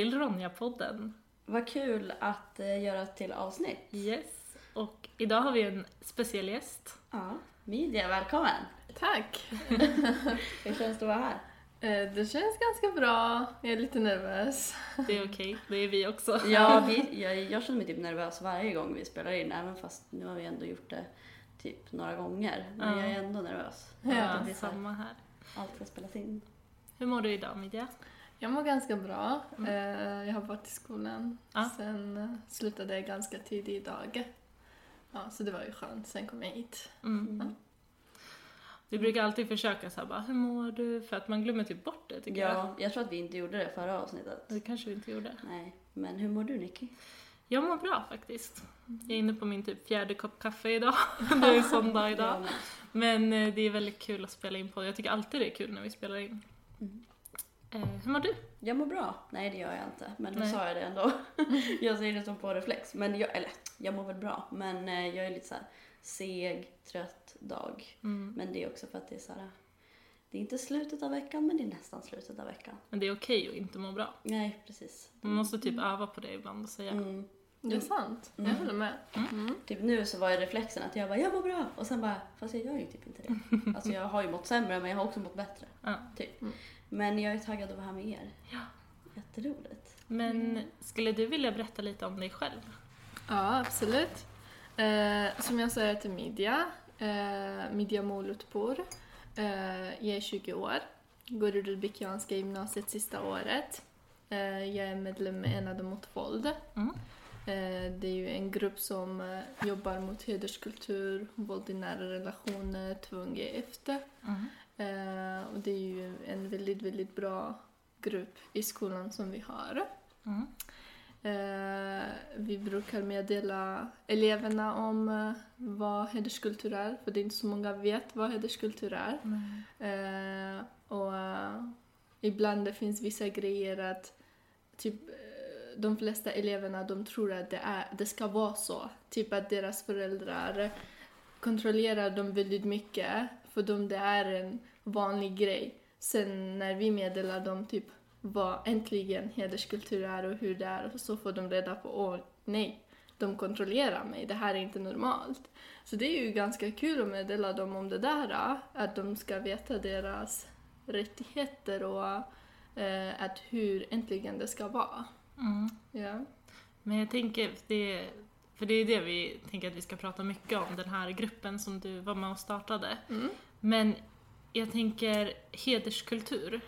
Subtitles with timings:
[0.00, 1.12] till Ronja-podden.
[1.46, 3.78] Vad kul att eh, göra ett till avsnitt.
[3.90, 4.56] Yes.
[4.74, 6.98] Och idag har vi en speciell gäst.
[7.10, 8.64] Ja, Midja, välkommen!
[8.98, 9.44] Tack!
[10.64, 11.34] Hur känns det att vara här?
[11.80, 13.46] Eh, Det känns ganska bra.
[13.62, 14.74] Jag är lite nervös.
[15.06, 16.40] Det är okej, det är vi också.
[16.46, 20.12] Ja, vi, jag, jag känner mig typ nervös varje gång vi spelar in, även fast
[20.12, 21.04] nu har vi ändå gjort det
[21.62, 22.70] typ några gånger.
[22.76, 23.04] Men Ja.
[23.04, 23.88] jag är ändå nervös.
[24.02, 25.14] Ja, Att det här, samma här.
[25.56, 26.40] allt ska spelas in.
[26.98, 27.86] Hur mår du idag Midja?
[28.42, 29.42] Jag mår ganska bra.
[29.66, 31.38] Eh, Jag har varit i skolan.
[31.52, 31.70] Ja.
[31.76, 34.24] Sen eh, slutade jag ganska tidigt idag.
[35.12, 36.06] Ja, så det var ju skönt.
[36.06, 36.88] Sen kom jag hit.
[37.04, 37.28] Mm.
[37.28, 37.54] Mm.
[38.88, 41.02] Vi brukar alltid försöka så här bara, hur mår du?
[41.02, 42.50] För att man glömmer typ bort det tycker jag.
[42.50, 44.48] Ja, jag tror att vi inte gjorde det förra avsnittet.
[44.48, 45.36] Det kanske vi inte gjorde.
[45.48, 46.88] Nej, men hur mår du Nicky?
[47.48, 48.62] Jag mår bra faktiskt.
[48.86, 50.94] Jag är inne på min typ fjärde kopp kaffe idag.
[51.40, 52.44] det är söndag idag.
[52.92, 54.84] Men eh, det är väldigt kul att spela in på.
[54.84, 56.42] Jag tycker alltid det är kul när vi spelar in.
[56.80, 57.04] Mm.
[57.70, 58.34] Eh, hur mår du?
[58.60, 59.14] Jag mår bra.
[59.30, 60.12] Nej, det gör jag inte.
[60.16, 60.48] Men nu Nej.
[60.48, 61.12] sa jag det ändå.
[61.80, 62.94] jag säger det som på reflex.
[62.94, 64.48] Men jag, eller, jag mår väl bra.
[64.52, 65.64] Men eh, jag är lite så här
[66.02, 67.98] seg, trött dag.
[68.02, 68.34] Mm.
[68.36, 69.50] Men det är också för att det är så här.
[70.30, 72.74] Det är inte slutet av veckan, men det är nästan slutet av veckan.
[72.88, 74.14] Men det är okej att inte må bra.
[74.22, 75.10] Nej, precis.
[75.20, 76.90] Man måste typ öva på det ibland och säga.
[76.90, 77.28] Mm.
[77.60, 78.32] Det är sant.
[78.36, 78.50] Mm.
[78.50, 78.92] Jag håller med.
[79.32, 79.54] Mm.
[79.66, 81.66] Typ nu så var jag reflexen att jag bara, jag mår bra.
[81.76, 83.40] Och sen bara, fast jag gör ju typ inte det.
[83.74, 85.66] Alltså jag har ju mått sämre, men jag har också mått bättre.
[85.82, 85.94] Ja.
[86.16, 86.42] Typ.
[86.42, 86.54] Mm.
[86.92, 88.30] Men jag är taggad att vara här med er.
[88.50, 88.60] Ja.
[89.14, 89.96] Jätteroligt.
[90.06, 92.60] Men skulle du vilja berätta lite om dig själv?
[93.28, 94.26] Ja, absolut.
[94.76, 96.66] Eh, som jag sa, jag heter Midja.
[96.98, 98.84] Eh, Midja Molutpur.
[99.36, 100.78] Eh, jag är 20 år.
[101.26, 103.82] Går i Rudbeckianska gymnasiet sista året.
[104.28, 106.50] Eh, jag är medlem med Enade mot våld.
[106.74, 106.90] Mm.
[107.46, 112.94] Eh, det är ju en grupp som eh, jobbar mot hederskultur, våld i nära relationer,
[112.94, 113.98] tvång är efter.
[114.22, 114.46] Mm.
[114.80, 117.60] Eh, och det är ju en väldigt, väldigt bra
[118.00, 119.86] grupp i skolan som vi har.
[120.26, 120.46] Mm.
[121.22, 122.04] Eh,
[122.36, 127.72] vi brukar meddela eleverna om eh, vad hederskultur är, för det är inte så många
[127.72, 129.18] vet vad hederskultur är.
[129.78, 131.12] Eh, och
[132.20, 134.12] ibland det finns vissa grejer att
[134.76, 134.94] typ
[135.76, 138.90] de flesta eleverna de tror att det, är, det ska vara så.
[139.10, 140.70] Typ att deras föräldrar
[141.40, 145.74] kontrollerar dem väldigt mycket för dem det är en vanlig grej.
[145.98, 147.84] Sen när vi meddelar dem typ
[148.20, 152.80] vad äntligen hederskultur är och hur det är så får de reda på åh nej,
[153.18, 155.50] de kontrollerar mig, det här är inte normalt.
[155.84, 159.38] Så det är ju ganska kul att meddela dem om det där, att de ska
[159.38, 160.46] veta deras
[160.86, 162.06] rättigheter och
[162.82, 165.04] eh, att hur äntligen det ska vara.
[165.38, 165.70] Mm.
[165.92, 166.24] Ja.
[166.82, 168.08] Men jag tänker, det,
[168.60, 171.58] för det är det vi tänker att vi ska prata mycket om, den här gruppen
[171.58, 172.98] som du var med och startade.
[173.08, 173.30] Mm.
[173.60, 173.94] Men
[174.52, 176.60] jag tänker hederskultur,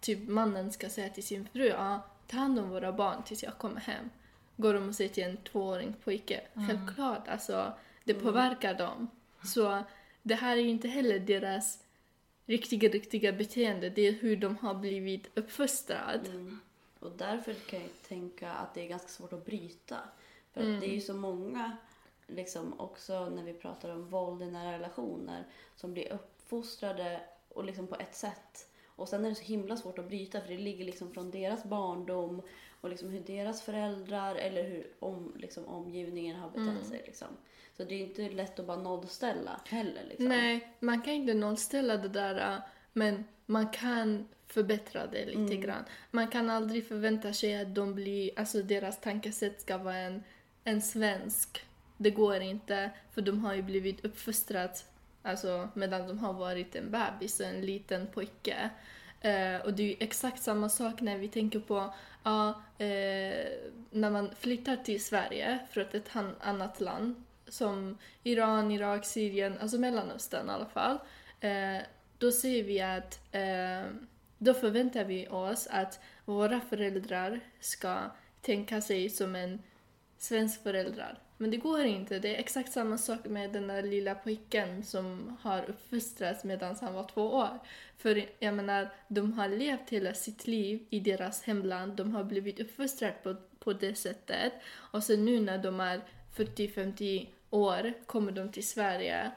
[0.00, 3.58] typ mannen ska säga till sin fru, ja, ta hand om våra barn tills jag
[3.58, 4.10] kommer hem.
[4.56, 7.72] Går de och säger till en tvååring pojke, självklart, alltså
[8.04, 9.10] det påverkar dem.
[9.44, 9.82] Så
[10.22, 11.78] det här är ju inte heller deras
[12.46, 16.28] riktiga, riktiga beteende, det är hur de har blivit uppfostrade.
[16.30, 16.60] Mm.
[17.00, 19.96] Och därför kan jag tänka att det är ganska svårt att bryta.
[20.52, 20.74] För Mm.
[20.74, 21.76] att det är ju så många,
[22.26, 25.44] liksom också när vi pratar om våld i nära relationer,
[25.76, 28.66] som blir uppfostrade och liksom på ett sätt.
[28.86, 31.64] Och sen är det så himla svårt att bryta för det ligger liksom från deras
[31.64, 32.42] barndom
[32.80, 36.84] och liksom hur deras föräldrar eller hur om, liksom, omgivningen har betett Mm.
[36.84, 37.02] sig.
[37.06, 37.28] Liksom.
[37.76, 40.04] Så det är inte lätt att bara nollställa heller.
[40.08, 40.28] Liksom.
[40.28, 42.58] Nej, man kan inte nollställa det där, äh,
[42.92, 45.60] men man kan förbättra det lite Mm.
[45.60, 45.84] grann.
[46.10, 50.22] Man kan aldrig förvänta sig att de blir, alltså deras tankesätt ska vara en,
[50.64, 51.64] en svensk.
[51.96, 54.72] Det går inte, för de har ju blivit uppfostrade
[55.22, 58.70] alltså, medan de har varit en bebis och en liten pojke.
[59.20, 63.46] Eh, och det är ju exakt samma sak när vi tänker på ja, eh,
[63.90, 70.46] när man flyttar till Sverige från ett annat land som Iran, Irak, Syrien, alltså Mellanöstern
[70.48, 70.98] i alla fall.
[72.20, 73.92] Då ser vi att eh,
[74.38, 78.00] då förväntar vi oss att våra föräldrar ska
[78.40, 79.62] tänka sig som en
[80.18, 81.18] svensk föräldrar.
[81.36, 82.18] Men det går inte.
[82.18, 86.94] Det är exakt samma sak med den där lilla pojken som har uppfostrats medan han
[86.94, 87.58] var två år.
[87.96, 91.96] För jag menar, de har levt hela sitt liv i deras hemland.
[91.96, 94.52] De har blivit uppfostrade på, på det sättet.
[94.72, 96.00] Och sen nu när de är
[96.36, 99.30] 40-50 år kommer de till Sverige.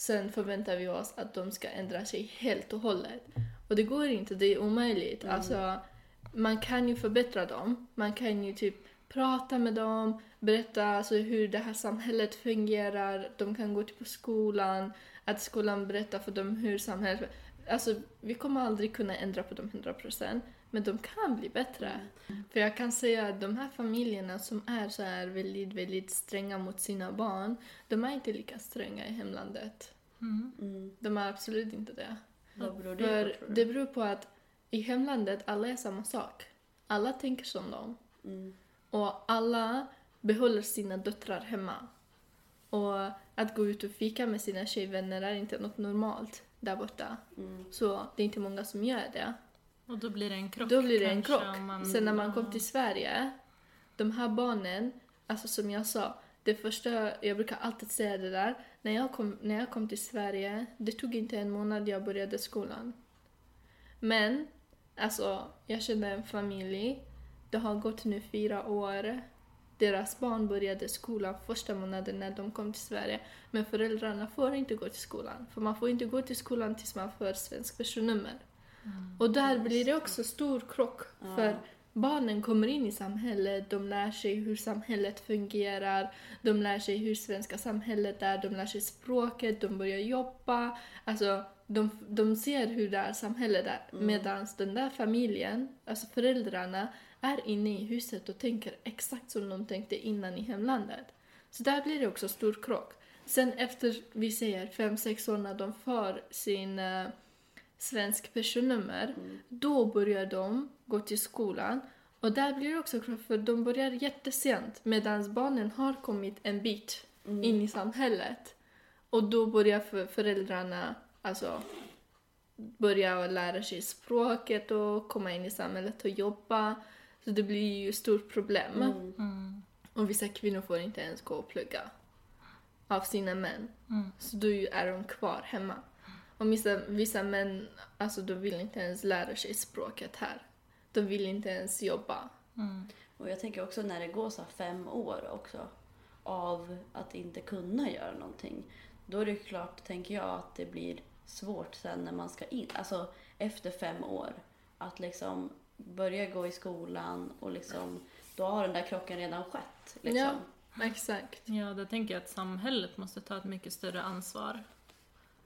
[0.00, 3.22] Sen förväntar vi oss att de ska ändra sig helt och hållet.
[3.68, 5.24] Och det går inte, det är omöjligt.
[5.24, 5.80] Alltså,
[6.34, 7.86] man kan ju förbättra dem.
[7.94, 8.74] Man kan ju typ
[9.08, 13.30] prata med dem, berätta alltså, hur det här samhället fungerar.
[13.36, 14.92] De kan gå till på skolan,
[15.24, 17.30] att skolan berättar för dem hur samhället...
[17.68, 22.00] Alltså, vi kommer aldrig kunna ändra på dem 100% men de kan bli bättre.
[22.50, 26.58] För jag kan säga att de här familjerna som är så här väldigt, väldigt stränga
[26.58, 27.56] mot sina barn,
[27.88, 29.94] de är inte lika stränga i hemlandet.
[30.20, 30.52] Mm.
[30.58, 30.96] Mm.
[30.98, 32.16] De är absolut inte det.
[32.54, 34.28] Vad beror det För på det beror på att
[34.70, 36.46] i hemlandet alla är samma sak.
[36.86, 37.96] Alla tänker som dem.
[38.24, 38.56] Mm.
[38.90, 39.86] Och alla
[40.20, 41.86] behåller sina döttrar hemma.
[42.70, 47.16] Och att gå ut och fika med sina tjejvänner är inte något normalt där borta.
[47.36, 47.64] Mm.
[47.70, 49.34] Så det är inte många som gör det.
[49.90, 51.58] Och då blir det en krock Då blir det en krock.
[51.60, 53.30] Man, Sen när man kom till Sverige,
[53.96, 54.92] de här barnen,
[55.26, 59.38] alltså som jag sa, det första, jag brukar alltid säga det där, när jag kom,
[59.42, 62.92] när jag kom till Sverige, det tog inte en månad jag började skolan.
[64.00, 64.46] Men,
[64.96, 67.04] alltså, jag kände en familj,
[67.50, 69.20] det har gått nu fyra år,
[69.78, 73.20] deras barn började skolan första månaden när de kom till Sverige,
[73.50, 76.94] men föräldrarna får inte gå till skolan, för man får inte gå till skolan tills
[76.94, 78.38] man får svensk personnummer.
[79.18, 81.02] Och där blir det också stor krock.
[81.36, 81.56] För
[81.92, 87.14] barnen kommer in i samhället, de lär sig hur samhället fungerar, de lär sig hur
[87.14, 90.78] svenska samhället är, de lär sig språket, de börjar jobba.
[91.04, 93.80] Alltså, de, de ser hur det här samhället är.
[93.92, 94.06] Mm.
[94.06, 96.88] Medan den där familjen, alltså föräldrarna,
[97.20, 101.06] är inne i huset och tänker exakt som de tänkte innan i hemlandet.
[101.50, 102.92] Så där blir det också stor krock.
[103.26, 107.06] Sen efter, vi säger fem sex år när de får sin eh,
[107.82, 109.38] svensk personnummer, Mm.
[109.48, 111.80] då börjar de gå till skolan.
[112.20, 116.62] Och där blir det också krock, för de börjar jättesent medan barnen har kommit en
[116.62, 117.44] bit Mm.
[117.44, 118.54] in i samhället.
[119.10, 121.62] Och då börjar för föräldrarna alltså,
[122.56, 126.74] börja lära sig språket och komma in i samhället och jobba.
[127.24, 128.82] Så det blir ju ett stort problem.
[128.82, 129.12] Mm.
[129.18, 129.62] Mm.
[129.92, 131.90] Och vissa kvinnor får inte ens gå och plugga
[132.88, 133.68] av sina män.
[133.90, 134.12] Mm.
[134.18, 135.74] Så då är de kvar hemma.
[136.40, 137.68] Och vissa, vissa män,
[137.98, 140.42] alltså de vill inte ens lära sig språket här.
[140.92, 142.28] De vill inte ens jobba.
[142.56, 142.88] Mm.
[143.16, 145.68] Och jag tänker också när det går så fem år också
[146.22, 148.62] av att inte kunna göra någonting.
[149.06, 152.68] Då är det klart, tänker jag, att det blir svårt sen när man ska in,
[152.74, 154.32] alltså efter fem år.
[154.78, 158.00] Att liksom börja gå i skolan och liksom,
[158.36, 159.96] då har den där krocken redan skett.
[160.00, 160.38] Liksom.
[160.76, 160.84] Ja.
[160.84, 161.42] Exakt.
[161.44, 164.64] Ja, där tänker jag att samhället måste ta ett mycket större ansvar.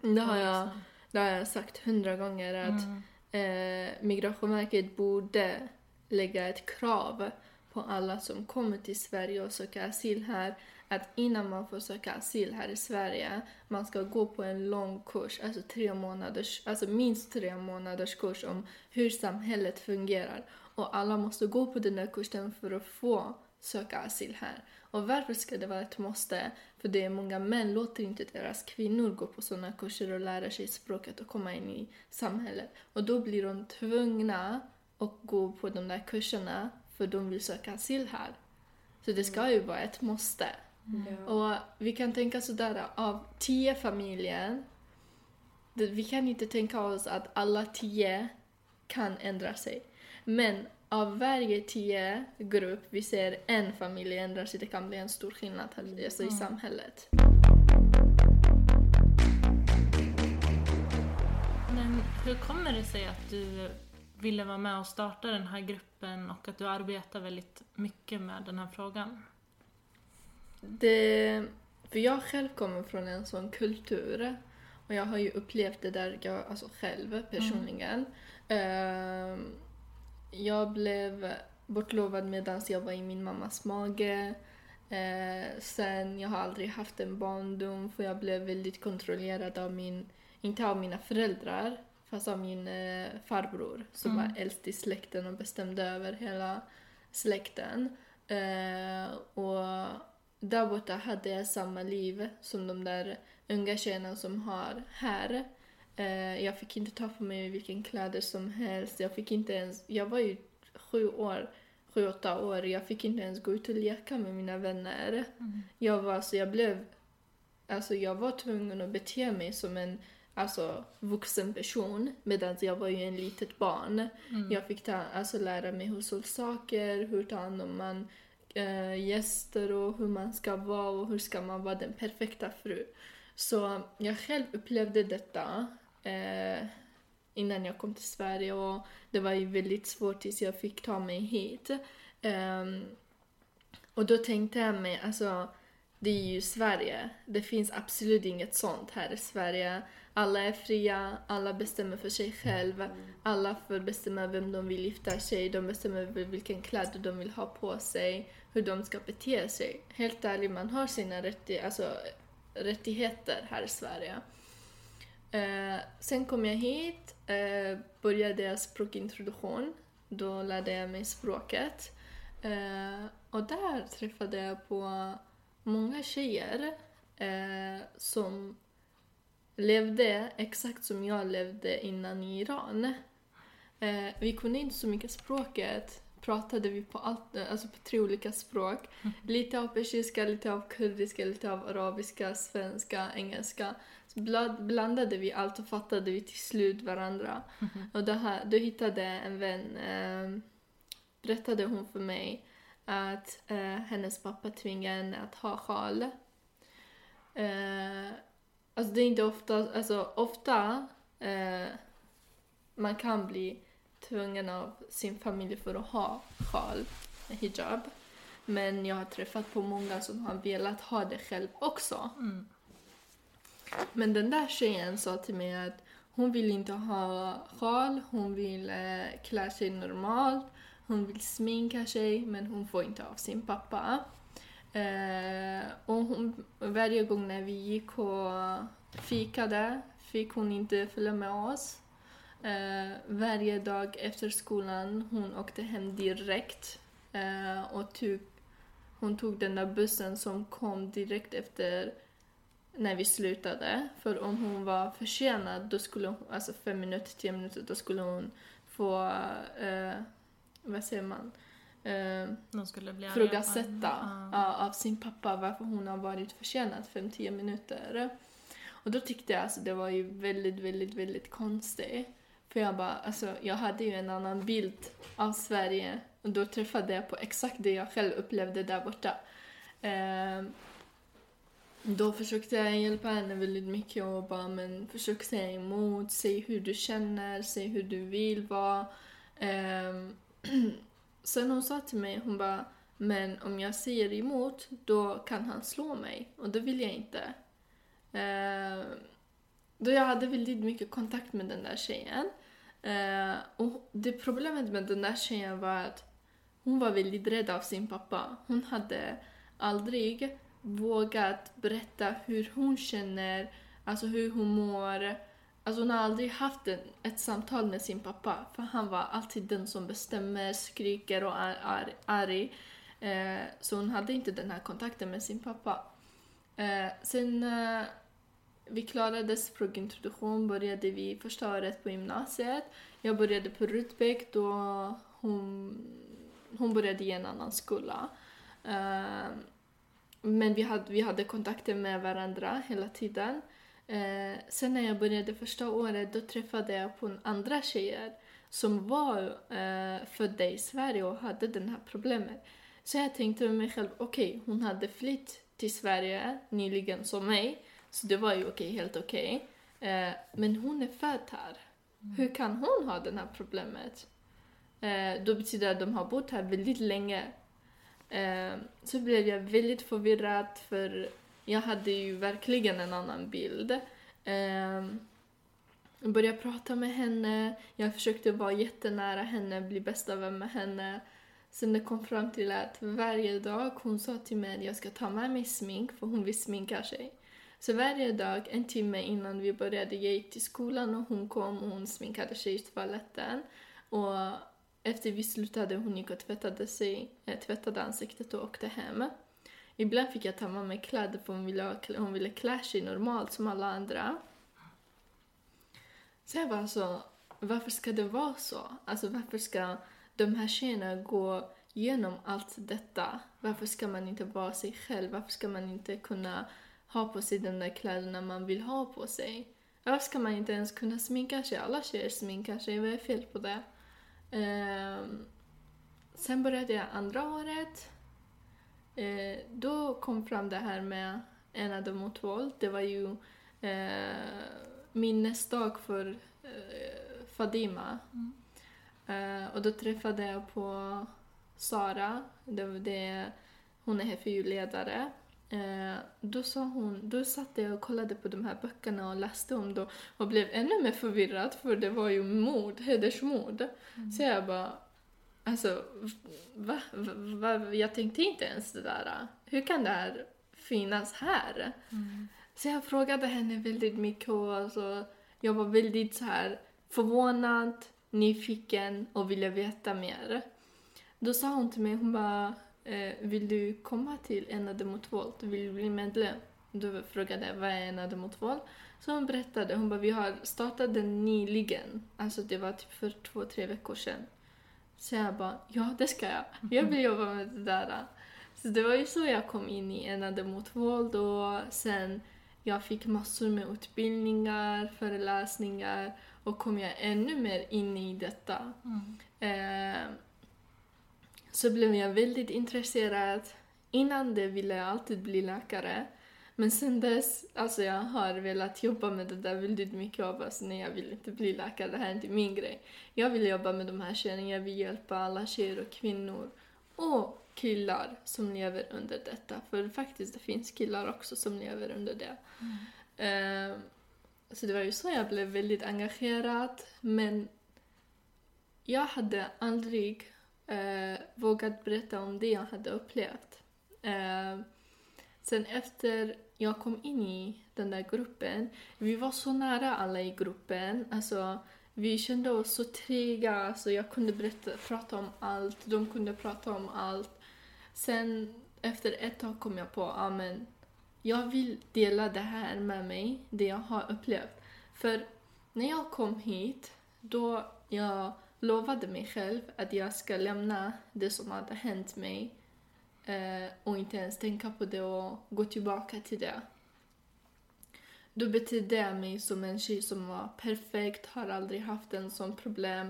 [0.01, 0.69] Det har jag,
[1.11, 3.89] det har jag sagt hundra gånger att Mm.
[3.89, 5.69] eh, Migrationsverket borde
[6.09, 7.31] lägga ett krav
[7.73, 10.55] på alla som kommer till Sverige och söker asyl här
[10.89, 15.03] att innan man får söka asyl här i Sverige man ska gå på en lång
[15.07, 20.45] kurs, alltså tre månaders, alltså minst tre månaders kurs om hur samhället fungerar.
[20.77, 24.65] Och alla måste gå på den där kursen för att få söka asyl här.
[24.95, 26.51] Och varför ska det vara ett måste?
[26.79, 30.51] För det är många män låter inte deras kvinnor gå på sådana kurser och lära
[30.51, 32.71] sig språket och komma in i samhället.
[32.93, 34.61] Och då blir de tvungna
[34.99, 38.33] att gå på de där kurserna för de vill söka asyl här.
[39.05, 40.47] Så det ska ju vara ett måste.
[41.27, 41.33] Ja.
[41.33, 44.65] Och vi kan tänka sådär, av tio familjer,
[45.73, 48.29] vi kan inte tänka oss att alla tio
[48.87, 49.83] kan ändra sig.
[50.25, 55.09] Men av varje tio grupp, vi ser en familj ändrar sig, det kan bli en
[55.09, 57.09] stor skillnad alltså i samhället.
[61.75, 63.71] Men hur kommer det sig att du
[64.19, 68.43] ville vara med och starta den här gruppen och att du arbetar väldigt mycket med
[68.47, 69.25] den här frågan?
[70.61, 71.45] Det,
[71.91, 74.37] för jag själv kommer från en sån kultur
[74.87, 78.05] och jag har ju upplevt det där jag, alltså själv personligen.
[78.49, 79.55] Ehm,
[80.37, 81.33] jag blev
[81.67, 84.35] bortlovad medan jag var i min mammas mage.
[84.91, 90.07] Eh, sen, jag har aldrig haft en barndom för jag blev väldigt kontrollerad av min,
[90.41, 91.77] inte av mina föräldrar,
[92.11, 94.25] träffas av min eh, farbror som Mm.
[94.25, 96.61] var äldst i släkten och bestämde över hela
[97.13, 97.97] släkten.
[98.27, 99.87] Eh, och
[100.41, 105.45] där borta hade jag samma liv som de där unga tjejerna som har här.
[105.97, 109.01] Eh, jag fick inte ta på mig vilken kläder som helst.
[109.01, 110.37] Jag fick inte ens, jag var ju
[110.75, 111.51] sju år,
[111.95, 112.67] sju, åtta år.
[112.67, 115.25] Jag fick inte ens gå ut och leka med mina vänner.
[115.79, 116.85] Jag var, så jag blev,
[117.67, 119.99] alltså jag var tvungen att bete mig som en
[120.35, 124.09] alltså, vuxen person medan jag var ju en litet barn.
[124.51, 128.09] Jag fick ta, alltså, lära mig hushållssaker, hur tar hand om man
[128.55, 132.87] eh, gäster och hur man ska vara och hur ska man vara den perfekta fru.
[133.37, 135.67] Så jag själv upplevde detta
[136.05, 136.67] eh,
[137.35, 140.99] innan jag kom till Sverige och det var ju väldigt svårt tills jag fick ta
[140.99, 141.71] mig hit.
[142.23, 142.85] Um,
[143.95, 145.49] och då tänkte jag mig, alltså
[145.99, 147.11] det är ju Sverige.
[147.27, 149.83] Det finns absolut inget sånt här i Sverige.
[150.15, 152.89] Alla är fria, alla bestämmer för sig själva.
[153.23, 157.47] Alla får bestämma vem de vill gifta sig, de bestämmer vilken kläder de vill ha
[157.47, 159.81] på sig, hur de ska bete sig.
[159.95, 161.97] Helt ärligt, man har sina rätti alltså,
[162.55, 164.15] rättigheter här i Sverige.
[165.35, 169.75] Eh, sen kom jag hit, eh, började jag språkintroduktion.
[170.09, 171.97] Då lärde jag mig språket.
[172.43, 175.13] Eh, och där träffade jag på
[175.63, 176.75] många tjejer
[177.17, 178.57] eh, som
[179.57, 182.95] levde exakt som jag levde innan i Iran.
[183.81, 188.33] Eh, vi kunde inte så mycket språket, pratade vi på, allt, alltså på tre olika
[188.33, 188.89] språk.
[189.23, 193.75] Lite av persiska, lite av kurdiska, lite av arabiska, svenska, engelska.
[194.59, 197.43] Blandade vi allt och fattade vi till slut varandra.
[197.93, 200.41] Och det här, då hittade en vän, eh,
[201.23, 202.47] berättade hon för mig
[202.85, 206.03] att eh, hennes pappa tvingade henne att ha sjal.
[207.35, 208.11] Eh,
[208.75, 210.87] alltså det är inte ofta, alltså ofta
[211.19, 211.67] eh,
[212.75, 213.61] man kan bli
[214.01, 216.85] tvungen av sin familj för att ha sjal,
[217.29, 217.81] hijab.
[218.45, 222.11] Men jag har träffat på många som har velat ha det själv också.
[222.19, 222.49] Mm.
[223.93, 228.71] Men den där tjejen sa till mig att hon vill inte ha sjal, hon vill
[228.71, 230.47] eh, klä sig normalt,
[230.87, 233.99] hon vill sminka sig men hon får inte av sin pappa.
[234.73, 238.33] Eh, och hon, varje gång när vi gick och
[239.03, 241.79] fikade fick hon inte följa med oss.
[242.43, 246.79] Eh, varje dag efter skolan hon åkte hem direkt
[247.13, 248.21] eh, och tog,
[249.01, 251.93] hon tog den där bussen som kom direkt efter
[252.77, 253.89] när vi slutade.
[254.03, 258.03] För om hon var försenad, då skulle hon, alltså fem minuter, tio minuter, då skulle
[258.03, 258.31] hon
[258.67, 259.13] få,
[259.61, 259.93] eh,
[260.63, 261.33] vad säger man,
[261.83, 262.29] eh,
[263.15, 263.93] frågasätta
[264.59, 268.11] av sin pappa varför hon har varit försenad fem tio minuter.
[268.85, 272.09] Och då tyckte jag alltså det var ju väldigt, väldigt, väldigt konstigt.
[272.49, 274.79] För jag bara, alltså jag hade ju en annan bild
[275.17, 279.17] av Sverige och då träffade jag på exakt det jag själv upplevde där borta.
[279.81, 280.53] Ehm,
[281.87, 286.61] då försökte jag hjälpa henne väldigt mycket och bara, men försök säga emot, säg hur
[286.61, 288.87] du känner, säg hur du vill vara.
[289.41, 290.17] Um,
[291.23, 292.65] sen hon sa till mig, hon bara,
[292.97, 297.35] men om jag säger emot, då kan han slå mig och det vill jag inte.
[298.15, 298.85] Uh,
[299.79, 302.31] då jag hade väldigt mycket kontakt med den där tjejen.
[302.87, 306.05] Uh, och det problemet med den där tjejen var att
[306.63, 308.37] hon var väldigt rädd av sin pappa.
[308.47, 309.17] Hon hade
[309.59, 313.51] aldrig vågat berätta hur hon känner,
[313.85, 315.17] alltså hur hon mår.
[315.65, 319.43] Alltså hon har aldrig haft en, ett samtal med sin pappa för han var alltid
[319.43, 322.53] den som bestämmer, skriker och är, är arg.
[323.01, 325.85] Eh, så hon hade inte den här kontakten med sin pappa.
[326.57, 327.85] Eh, sen eh,
[328.67, 332.65] vi klarade språkintroduktion, började vi första året på gymnasiet.
[333.03, 334.51] Jag började på Rudbeck då
[335.21, 335.77] hon,
[336.59, 338.09] hon började i en annan skola.
[338.65, 339.27] Eh,
[340.25, 343.43] men vi hade, vi hade kontakter med varandra hela tiden.
[343.87, 348.13] Eh, sen när jag började första året då träffade jag på andra tjejer
[348.49, 352.45] som var eh, födda i Sverige och hade det här problemet.
[352.85, 357.63] Så jag tänkte med mig själv, okej, hon hade flytt till Sverige nyligen som mig.
[357.91, 359.49] Så det var ju okej, helt okej.
[359.81, 361.57] Eh, men hon är född här.
[362.17, 364.07] Hur kan hon ha det här problemet?
[364.81, 367.33] Eh, då betyder det att de har bott här väldigt länge.
[368.09, 371.09] Eh, så blev jag väldigt förvirrad för
[371.45, 373.71] jag hade ju verkligen en annan bild.
[374.25, 374.85] Eh,
[375.99, 381.01] jag började prata med henne, jag försökte vara jättenära henne, bli bästa vän med henne.
[381.51, 384.91] Sen det kom fram till att varje dag hon sa till mig att jag ska
[384.91, 387.13] ta med mig smink för hon vill sminka sig.
[387.59, 391.59] Så varje dag, en timme innan vi började, jag gick till skolan och hon kom
[391.59, 393.43] och hon sminkade sig i toaletten.
[393.89, 394.15] Och
[394.85, 399.05] efter vi slutade, hon gick och tvättade sig, äh, tvättade ansiktet och åkte hem.
[399.77, 403.33] Ibland fick jag ta med mig kläder för hon ville, hon ville klä sig normalt
[403.33, 404.17] som alla andra.
[406.25, 407.03] Så jag var så, alltså,
[407.39, 408.77] varför ska det vara så?
[408.85, 409.77] Alltså varför ska
[410.17, 413.21] de här tjejerna gå igenom allt detta?
[413.41, 415.11] Varför ska man inte vara sig själv?
[415.11, 416.47] Varför ska man inte kunna
[416.87, 419.49] ha på sig de där kläderna man vill ha på sig?
[419.85, 421.59] Varför ska man inte ens kunna sminka sig?
[421.59, 423.63] Alla tjejer sminkar sig, vad är fel på det?
[424.35, 425.27] Um,
[426.15, 427.91] sen började jag andra året.
[428.99, 431.21] Uh, då kom fram det här med
[431.53, 432.53] enade mot våld.
[432.59, 433.17] Det var ju
[433.63, 434.15] uh,
[434.93, 436.07] minnesdag för
[436.45, 437.99] uh, Fadima.
[438.13, 439.49] Mm.
[439.55, 441.07] och då träffade jag på
[441.57, 442.25] Sara.
[442.45, 443.33] Det, det,
[443.85, 445.11] hon är HFU-ledare.
[445.55, 449.55] Eh, då, sa hon, då satt jag och kollade på de här böckerna och läste
[449.55, 449.87] om dem
[450.17, 453.67] och blev ännu mer förvirrad för det var ju mord, hedersmord.
[453.97, 454.13] Mm.
[454.13, 454.73] Så jag bara,
[455.45, 455.85] alltså,
[456.55, 459.27] va, va, va, Jag tänkte inte ens det där.
[459.45, 461.73] Hur kan det här finnas här?
[461.91, 462.29] Mm.
[462.55, 465.05] Så jag frågade henne väldigt mycket och alltså,
[465.41, 470.43] jag var väldigt så här förvånad, nyfiken och ville veta mer.
[471.19, 475.35] Då sa hon till mig, hon bara eh, vill du komma till Enade mot våld?
[475.41, 476.37] Vill du bli medlem?
[476.73, 478.61] Då frågade jag vad är Enade mot våld?
[479.01, 483.11] Så hon berättade, hon bara vi har startat den nyligen, alltså det var typ för
[483.11, 484.27] två, tre veckor sedan.
[484.99, 488.07] Så jag bara, ja det ska jag, jag vill jobba med det där.
[488.55, 492.21] Så det var ju så jag kom in i Enade mot våld och sen
[492.63, 496.13] jag fick massor med utbildningar, föreläsningar
[496.45, 498.73] och kom jag ännu mer in i detta.
[498.85, 499.17] Mm.
[499.41, 500.01] Eh,
[501.55, 503.41] så blev jag väldigt intresserad.
[503.91, 506.07] Innan det ville jag alltid bli läkare.
[506.57, 510.51] Men sen dess, alltså jag har velat jobba med det där väldigt mycket och bara,
[510.61, 512.81] nej jag vill inte bli läkare, det här är inte min grej.
[513.15, 516.51] Jag vill jobba med de här tjejerna, jag vill hjälpa alla tjejer och kvinnor
[516.97, 519.61] och killar som lever under detta.
[519.71, 522.37] För faktiskt, det finns killar också som lever under det.
[523.19, 523.71] Mm.
[523.71, 523.79] Uh,
[524.51, 527.49] så det var ju så jag blev väldigt engagerad, men
[528.85, 530.34] jag hade aldrig
[530.67, 533.59] eh, vågat berätta om det jag hade upplevt.
[534.03, 534.59] Eh,
[535.43, 540.31] sen efter jag kom in i den där gruppen, vi var så nära alla i
[540.31, 541.05] gruppen.
[541.11, 541.59] Alltså,
[541.95, 546.73] vi kände oss så trygga, alltså jag kunde berätta, prata om allt, de kunde prata
[546.73, 547.41] om allt.
[547.95, 550.57] Sen efter ett tag kom jag på, ah, att
[551.23, 554.61] jag vill dela det här med mig, det jag har upplevt.
[554.95, 555.27] För
[555.73, 558.33] när jag kom hit, då jag
[558.65, 562.55] lovade mig själv att jag ska lämna det som hade hänt mig
[563.25, 566.61] eh, och inte ens tänka på det och gå tillbaka till det.
[568.35, 572.57] Då betedde jag mig som en tjej som var perfekt, har aldrig haft en sån
[572.57, 573.09] problem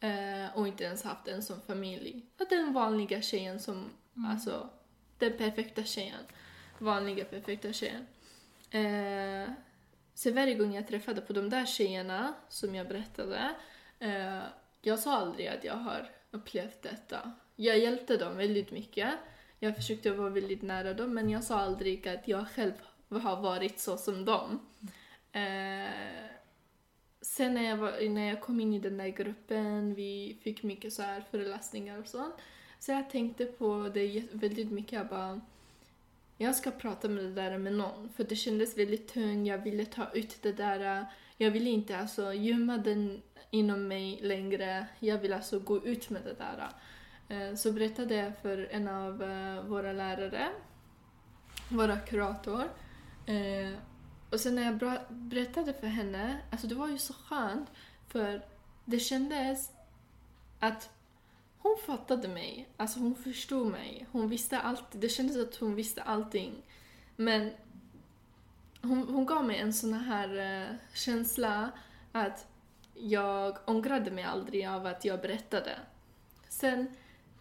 [0.00, 2.26] eh, och inte ens haft en sån familj.
[2.50, 4.30] Den vanliga tjejen som, mm.
[4.30, 4.68] alltså
[5.18, 6.24] den perfekta tjejen.
[6.78, 8.06] Vanliga perfekta tjejen.
[8.70, 9.50] Eh,
[10.14, 13.54] så varje gång jag träffade på de där tjejerna som jag berättade
[13.98, 14.42] eh,
[14.86, 17.32] jag sa aldrig att jag har upplevt detta.
[17.56, 19.14] Jag hjälpte dem väldigt mycket.
[19.58, 22.72] Jag försökte vara väldigt nära dem, men jag sa aldrig att jag själv
[23.08, 24.60] har varit så som dem.
[25.32, 25.90] Eh,
[27.20, 30.92] sen när jag, var, när jag kom in i den där gruppen, vi fick mycket
[30.92, 32.34] så här föreläsningar och sånt.
[32.78, 34.92] Så jag tänkte på det väldigt mycket.
[34.92, 35.40] Jag bara,
[36.38, 38.08] jag ska prata med det där med någon.
[38.08, 41.06] För det kändes väldigt tungt, jag ville ta ut det där.
[41.36, 44.86] Jag vill inte alltså gömma den inom mig längre.
[44.98, 46.68] Jag vill alltså gå ut med det där.
[47.28, 50.48] Eh, så berättade jag för en av eh, våra lärare,
[51.68, 52.64] våra kurator.
[53.26, 53.78] Eh,
[54.30, 57.68] och sen när jag berättade för henne, alltså det var ju så skönt
[58.08, 58.44] för
[58.84, 59.70] det kändes
[60.60, 60.90] att
[61.58, 64.06] hon fattade mig, alltså hon förstod mig.
[64.12, 66.62] Hon visste allt, det kändes att hon visste allting.
[67.16, 67.50] Men
[68.84, 71.70] hon, hon gav mig en sån här eh, känsla
[72.12, 72.46] att
[72.94, 75.78] jag ångrade mig aldrig av att jag berättade.
[76.48, 76.86] Sen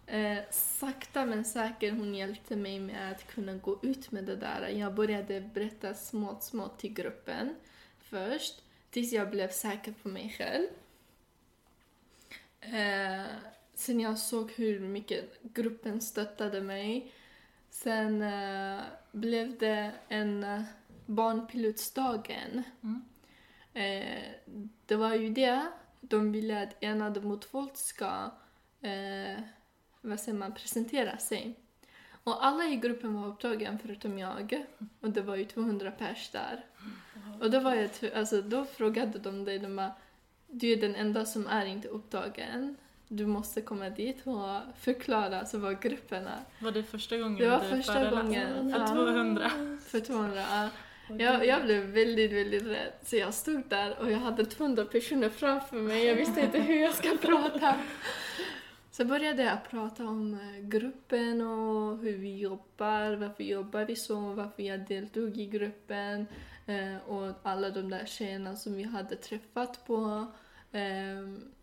[0.06, 4.68] eh, sakta men säkert hon hjälpte mig med att kunna gå ut med det där.
[4.68, 7.56] Jag började berätta smått, smått till gruppen
[8.00, 10.68] först, tills jag blev säker på mig själv.
[12.60, 13.26] Eh,
[13.76, 17.12] sen jag såg hur mycket gruppen stöttade mig.
[17.70, 20.62] Sen eh, blev det en eh,
[21.06, 22.64] barnpilotsdagen.
[22.84, 23.02] Mm.
[23.74, 24.24] Eh,
[24.86, 25.68] det var ju det
[26.02, 28.32] de ville att Enade mot våld ska
[28.82, 29.40] eh,
[30.02, 31.60] vad säger man, presentera sig.
[32.24, 34.66] Och alla i gruppen var upptagen förutom jag.
[35.00, 36.66] Och det var ju 200 pers där.
[37.42, 39.92] Och då, var jag, alltså, då frågade de dig, de bara,
[40.48, 42.76] du är den enda som är inte upptagen.
[43.08, 46.40] Du måste komma dit och förklara alltså, vad gruppen är.
[46.60, 48.72] Var det första gången Det var du första gången.
[48.72, 48.88] För Ja.
[48.88, 49.52] 200?
[49.86, 50.44] För 200.
[50.50, 50.70] ja.
[51.08, 52.94] Jag, jag blev väldigt, väldigt rädd.
[53.04, 56.06] Så jag stod där och jag hade 200 personer framför mig.
[56.06, 57.76] Jag visste inte hur jag ska prata.
[58.92, 64.20] Så började jag prata om eh, gruppen och hur vi jobbar, varför jobbar vi så,
[64.20, 66.28] varför jag deltog i gruppen
[66.66, 70.26] eh, och alla de där tjejerna som vi hade träffat på.
[70.72, 71.54] Ehm,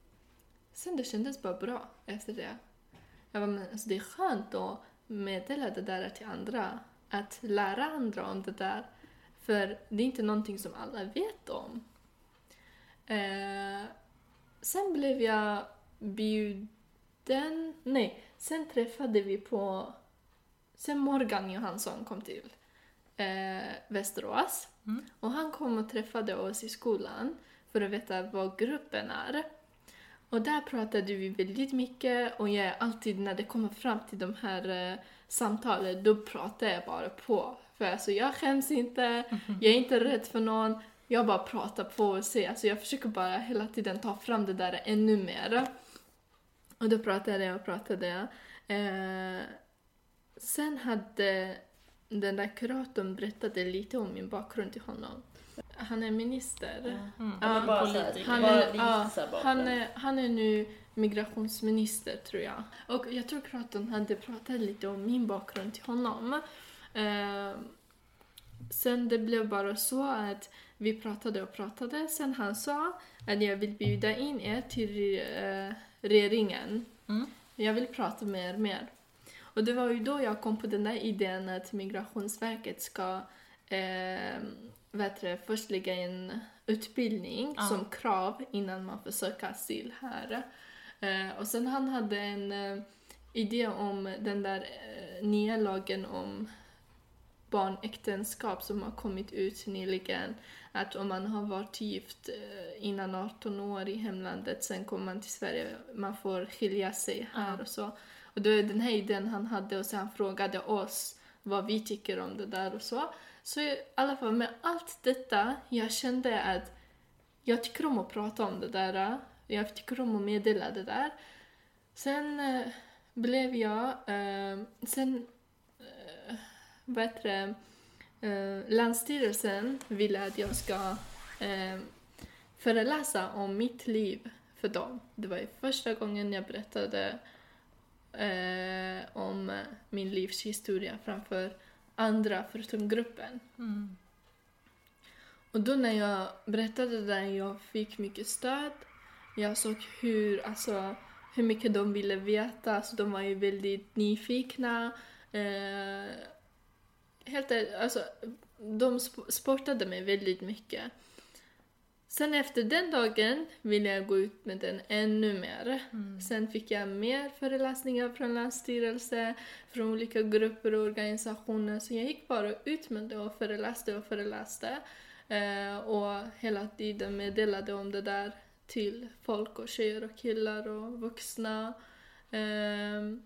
[0.72, 2.56] sen det kändes bara bra efter det.
[3.32, 6.78] Jag bara, men alltså det är skönt att meddela det där till andra.
[7.10, 8.86] Att lära andra om det där.
[9.40, 11.84] För det är inte någonting som alla vet om.
[13.06, 13.84] Eh,
[14.60, 15.64] sen blev jag
[15.98, 17.74] bjuden...
[17.82, 19.92] Nej, sen träffade vi på...
[20.74, 22.52] Sen Morgan Johansson kom till
[23.16, 24.68] eh, Västerås.
[24.86, 25.04] Mm.
[25.20, 27.38] Och han kom och träffade oss i skolan
[27.72, 29.44] för att veta vad gruppen är.
[30.30, 34.18] Och där pratade vi väldigt mycket och jag är alltid när det kommer fram till
[34.18, 34.98] de här eh,
[35.28, 37.58] samtalen, då pratar jag bara på.
[37.80, 39.24] För alltså jag skäms inte,
[39.60, 42.48] jag är inte rädd för någon, jag bara pratar på och ser.
[42.48, 45.66] Alltså jag försöker bara hela tiden ta fram det där ännu mer.
[46.78, 48.26] Och då pratade jag och pratade jag.
[48.76, 49.40] Eh,
[50.36, 51.56] sen hade
[52.08, 55.22] den där kuratorn berättade lite om min bakgrund till honom.
[55.76, 56.98] Han är minister.
[57.18, 57.32] Mm.
[57.40, 57.46] Ja.
[58.26, 59.42] Han är, ja, här bakgrund.
[59.42, 62.62] han, är, han är nu migrationsminister tror jag.
[62.88, 66.40] Och jag tror kuratorn hade pratat lite om min bakgrund till honom.
[66.94, 67.52] Eh,
[68.70, 72.08] sen det blev bara så att vi pratade och pratade.
[72.08, 72.92] Sen han sa
[73.26, 76.84] att jag vill bjuda in er till eh, regeringen.
[77.08, 77.26] Mm.
[77.56, 78.86] Jag vill prata med er mer.
[79.40, 83.20] Och det var ju då jag kom på den där idén att Migrationsverket ska
[83.68, 84.40] eh,
[84.92, 87.62] det, först lägga in utbildning Ja.
[87.62, 90.42] som krav innan man får söka asyl här.
[91.00, 92.82] Eh, och sen han hade en eh,
[93.32, 96.48] idé om den där eh, nya lagen om
[97.50, 100.34] barnäktenskap som har kommit ut nyligen.
[100.72, 105.20] Att om man har varit gift eh, innan 18 år i hemlandet, sen kommer man
[105.20, 107.62] till Sverige, man får skilja sig här Ja.
[107.62, 107.90] och så.
[108.22, 111.80] Och då är den här idén han hade och sen han frågade oss vad vi
[111.80, 113.14] tycker om det där och så.
[113.42, 116.72] Så i alla fall med allt detta, jag kände att
[117.42, 119.18] jag tycker om att prata om det där.
[119.46, 121.10] Jag tycker om att meddela det där.
[121.94, 122.66] Sen eh,
[123.14, 125.22] blev jag, eh, sen, eh,
[126.94, 127.54] det,
[128.20, 130.96] eh, Länsstyrelsen ville att jag ska
[131.40, 131.78] eh,
[132.58, 135.00] föreläsa om mitt liv för dem.
[135.14, 137.18] Det var första gången jag berättade
[138.12, 139.52] eh, om
[139.90, 141.52] min livshistoria framför
[141.94, 143.40] andra förutom gruppen.
[143.58, 143.96] Mm.
[145.52, 148.72] Och då när jag berättade det jag fick mycket stöd.
[149.36, 150.96] Jag såg hur, alltså,
[151.34, 154.92] hur mycket de ville veta, alltså, de var ju väldigt nyfikna.
[155.32, 156.10] Eh,
[157.24, 158.04] helt ärligt, alltså,
[158.58, 160.82] de sp- sportade mig väldigt mycket.
[162.08, 165.82] Sen efter den dagen ville jag gå ut med den ännu mer.
[165.92, 166.20] Mm.
[166.20, 169.34] Sen fick jag mer föreläsningar från Länsstyrelsen,
[169.70, 171.80] från olika grupper och organisationer.
[171.80, 174.78] Så jag gick bara ut med det och föreläste och föreläste.
[175.28, 178.32] Eh, och hela tiden meddelade om det där
[178.66, 181.74] till folk och tjejer och killar och vuxna.
[182.30, 183.22] Ehm,